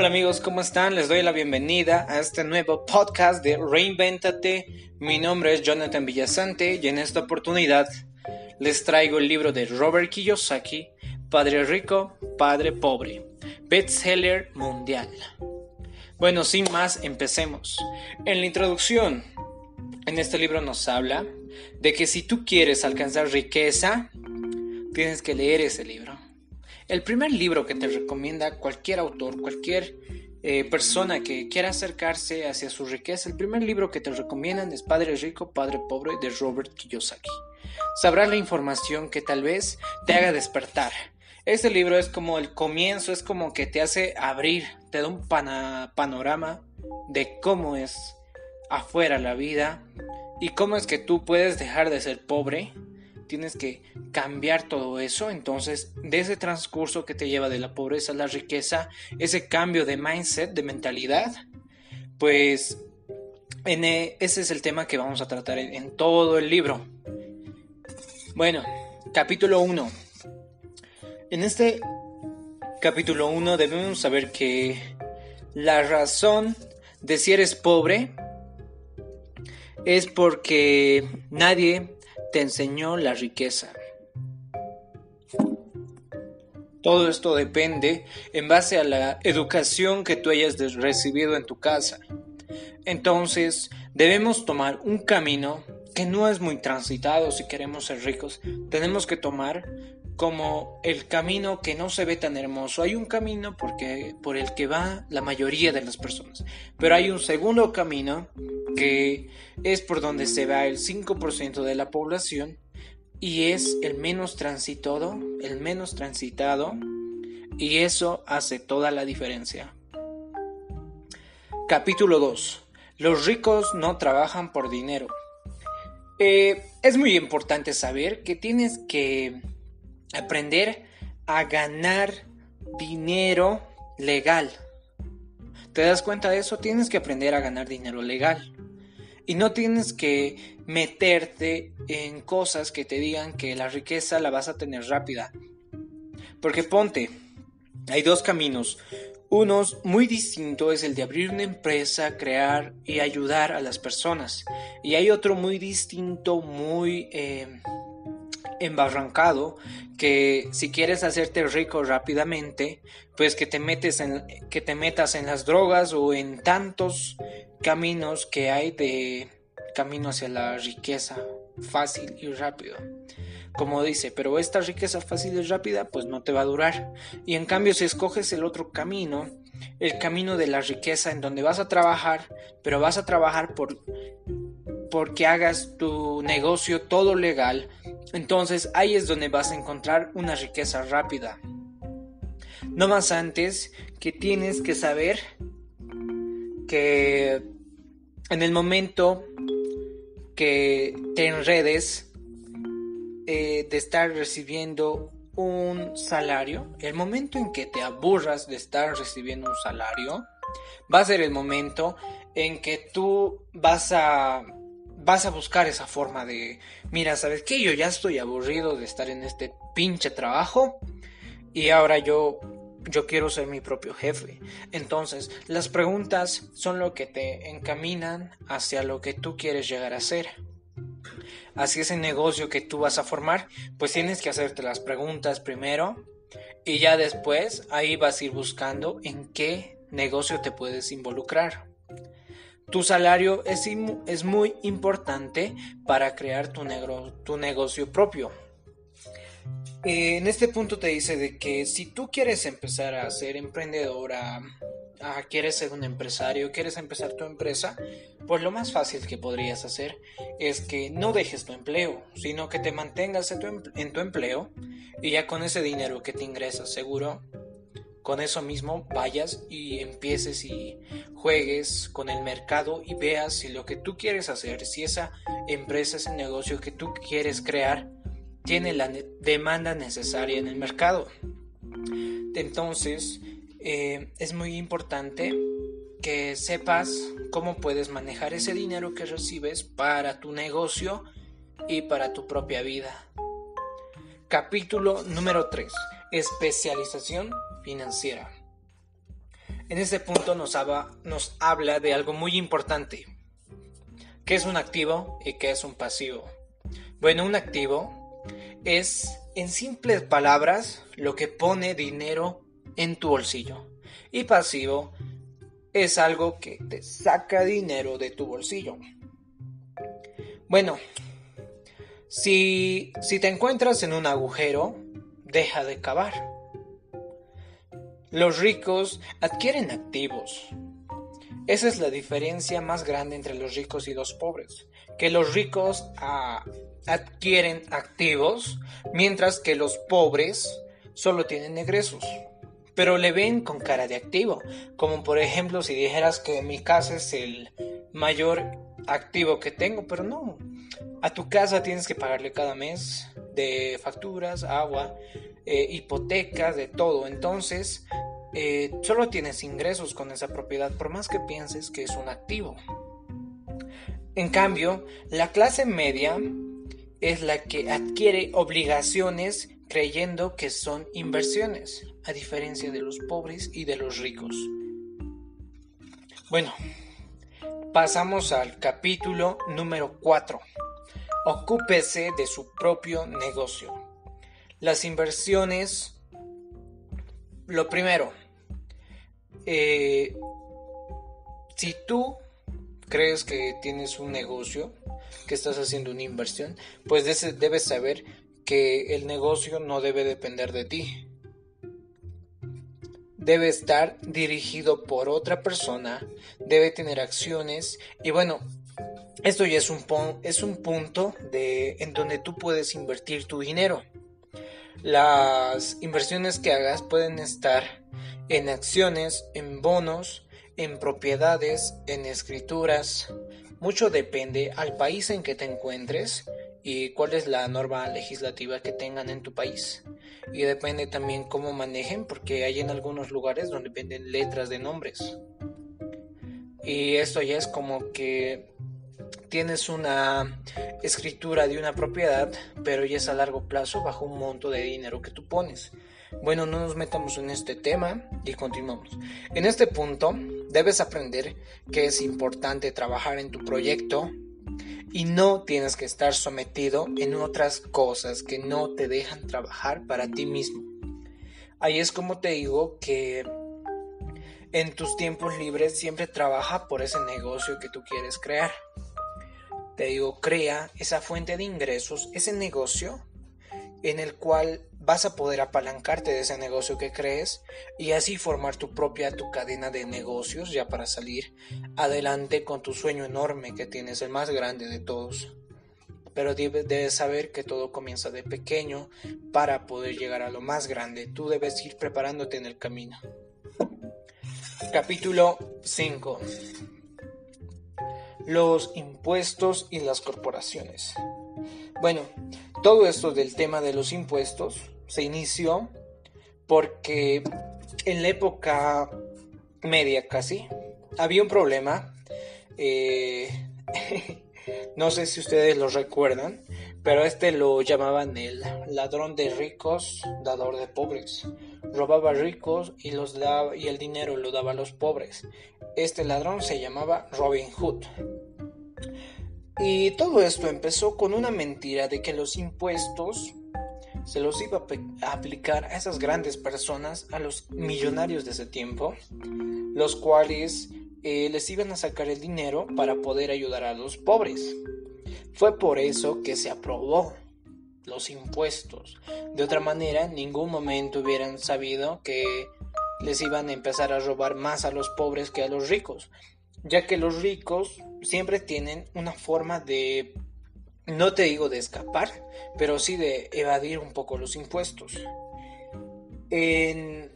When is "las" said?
105.82-105.96, 153.60-153.78, 165.26-165.44, 225.46-225.68, 234.62-234.80, 384.58-384.84, 414.82-415.76, 499.80-500.00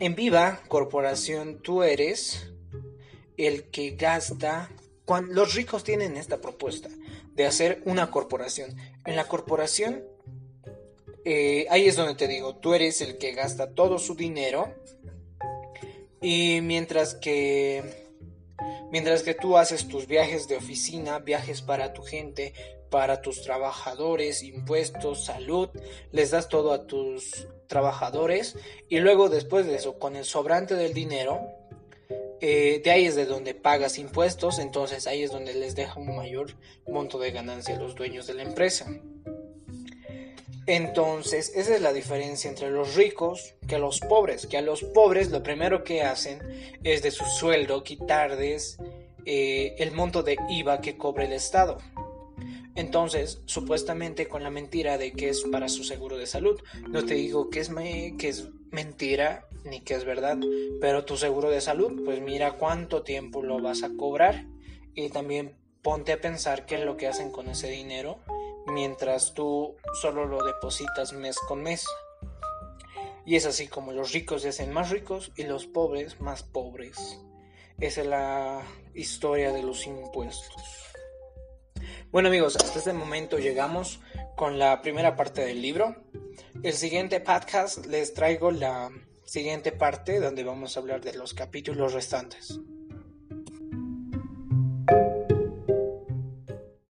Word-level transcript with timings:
en 0.00 0.14
Viva 0.14 0.62
Corporación 0.68 1.60
tú 1.62 1.82
eres 1.82 2.50
el 3.36 3.64
que 3.70 3.92
gasta, 3.92 4.70
cuando, 5.04 5.32
los 5.32 5.54
ricos 5.54 5.84
tienen 5.84 6.16
esta 6.16 6.40
propuesta 6.40 6.88
de 7.34 7.46
hacer 7.46 7.82
una 7.84 8.10
corporación. 8.10 8.76
En 9.06 9.16
la 9.16 9.28
corporación, 9.28 10.04
eh, 11.24 11.66
ahí 11.70 11.86
es 11.86 11.96
donde 11.96 12.14
te 12.14 12.28
digo, 12.28 12.56
tú 12.56 12.74
eres 12.74 13.00
el 13.00 13.18
que 13.18 13.32
gasta 13.32 13.74
todo 13.74 13.98
su 13.98 14.14
dinero 14.14 14.74
y 16.20 16.60
mientras 16.62 17.14
que 17.14 17.99
Mientras 18.90 19.22
que 19.22 19.34
tú 19.34 19.56
haces 19.56 19.86
tus 19.88 20.06
viajes 20.06 20.48
de 20.48 20.56
oficina, 20.56 21.18
viajes 21.20 21.62
para 21.62 21.92
tu 21.92 22.02
gente, 22.02 22.54
para 22.90 23.22
tus 23.22 23.42
trabajadores, 23.42 24.42
impuestos, 24.42 25.24
salud, 25.24 25.68
les 26.10 26.32
das 26.32 26.48
todo 26.48 26.72
a 26.72 26.86
tus 26.86 27.46
trabajadores 27.68 28.56
y 28.88 28.98
luego 28.98 29.28
después 29.28 29.66
de 29.66 29.76
eso, 29.76 29.98
con 29.98 30.16
el 30.16 30.24
sobrante 30.24 30.74
del 30.74 30.92
dinero, 30.92 31.40
eh, 32.40 32.80
de 32.82 32.90
ahí 32.90 33.04
es 33.04 33.14
de 33.14 33.26
donde 33.26 33.54
pagas 33.54 33.98
impuestos, 33.98 34.58
entonces 34.58 35.06
ahí 35.06 35.22
es 35.22 35.30
donde 35.30 35.54
les 35.54 35.76
deja 35.76 36.00
un 36.00 36.16
mayor 36.16 36.56
monto 36.88 37.18
de 37.18 37.30
ganancia 37.30 37.76
a 37.76 37.78
los 37.78 37.94
dueños 37.94 38.26
de 38.26 38.34
la 38.34 38.42
empresa. 38.42 38.86
Entonces, 40.72 41.50
esa 41.56 41.74
es 41.74 41.82
la 41.82 41.92
diferencia 41.92 42.48
entre 42.48 42.70
los 42.70 42.94
ricos 42.94 43.56
que 43.66 43.76
los 43.76 43.98
pobres, 43.98 44.46
que 44.46 44.56
a 44.56 44.62
los 44.62 44.84
pobres 44.84 45.32
lo 45.32 45.42
primero 45.42 45.82
que 45.82 46.02
hacen 46.02 46.38
es 46.84 47.02
de 47.02 47.10
su 47.10 47.24
sueldo 47.24 47.82
quitarles 47.82 48.78
eh, 49.24 49.74
el 49.78 49.90
monto 49.90 50.22
de 50.22 50.36
IVA 50.48 50.80
que 50.80 50.96
cobra 50.96 51.24
el 51.24 51.32
Estado. 51.32 51.78
Entonces, 52.76 53.40
supuestamente 53.46 54.28
con 54.28 54.44
la 54.44 54.50
mentira 54.50 54.96
de 54.96 55.10
que 55.10 55.30
es 55.30 55.42
para 55.50 55.68
su 55.68 55.82
seguro 55.82 56.16
de 56.16 56.28
salud. 56.28 56.60
No 56.88 57.04
te 57.04 57.14
digo 57.14 57.50
que 57.50 57.58
es, 57.58 57.72
que 58.16 58.28
es 58.28 58.46
mentira 58.70 59.48
ni 59.64 59.80
que 59.80 59.94
es 59.94 60.04
verdad, 60.04 60.38
pero 60.80 61.04
tu 61.04 61.16
seguro 61.16 61.50
de 61.50 61.60
salud, 61.60 62.00
pues 62.04 62.20
mira 62.20 62.52
cuánto 62.52 63.02
tiempo 63.02 63.42
lo 63.42 63.60
vas 63.60 63.82
a 63.82 63.90
cobrar 63.96 64.46
y 64.94 65.08
también 65.08 65.56
ponte 65.82 66.12
a 66.12 66.20
pensar 66.20 66.64
qué 66.64 66.76
es 66.76 66.84
lo 66.84 66.96
que 66.96 67.08
hacen 67.08 67.32
con 67.32 67.48
ese 67.48 67.68
dinero 67.68 68.20
mientras 68.70 69.34
tú 69.34 69.76
solo 70.00 70.26
lo 70.26 70.44
depositas 70.44 71.12
mes 71.12 71.38
con 71.48 71.62
mes. 71.62 71.86
Y 73.26 73.36
es 73.36 73.46
así 73.46 73.68
como 73.68 73.92
los 73.92 74.12
ricos 74.12 74.42
se 74.42 74.48
hacen 74.48 74.72
más 74.72 74.90
ricos 74.90 75.32
y 75.36 75.44
los 75.44 75.66
pobres 75.66 76.20
más 76.20 76.42
pobres. 76.42 77.20
Esa 77.78 78.00
es 78.00 78.06
la 78.06 78.62
historia 78.94 79.52
de 79.52 79.62
los 79.62 79.86
impuestos. 79.86 80.62
Bueno 82.10 82.28
amigos, 82.28 82.56
hasta 82.56 82.78
este 82.78 82.92
momento 82.92 83.38
llegamos 83.38 84.00
con 84.36 84.58
la 84.58 84.82
primera 84.82 85.16
parte 85.16 85.44
del 85.44 85.62
libro. 85.62 85.96
El 86.62 86.72
siguiente 86.72 87.20
podcast 87.20 87.86
les 87.86 88.14
traigo 88.14 88.50
la 88.50 88.90
siguiente 89.24 89.70
parte 89.70 90.18
donde 90.18 90.42
vamos 90.42 90.76
a 90.76 90.80
hablar 90.80 91.00
de 91.02 91.14
los 91.14 91.34
capítulos 91.34 91.92
restantes. 91.92 92.58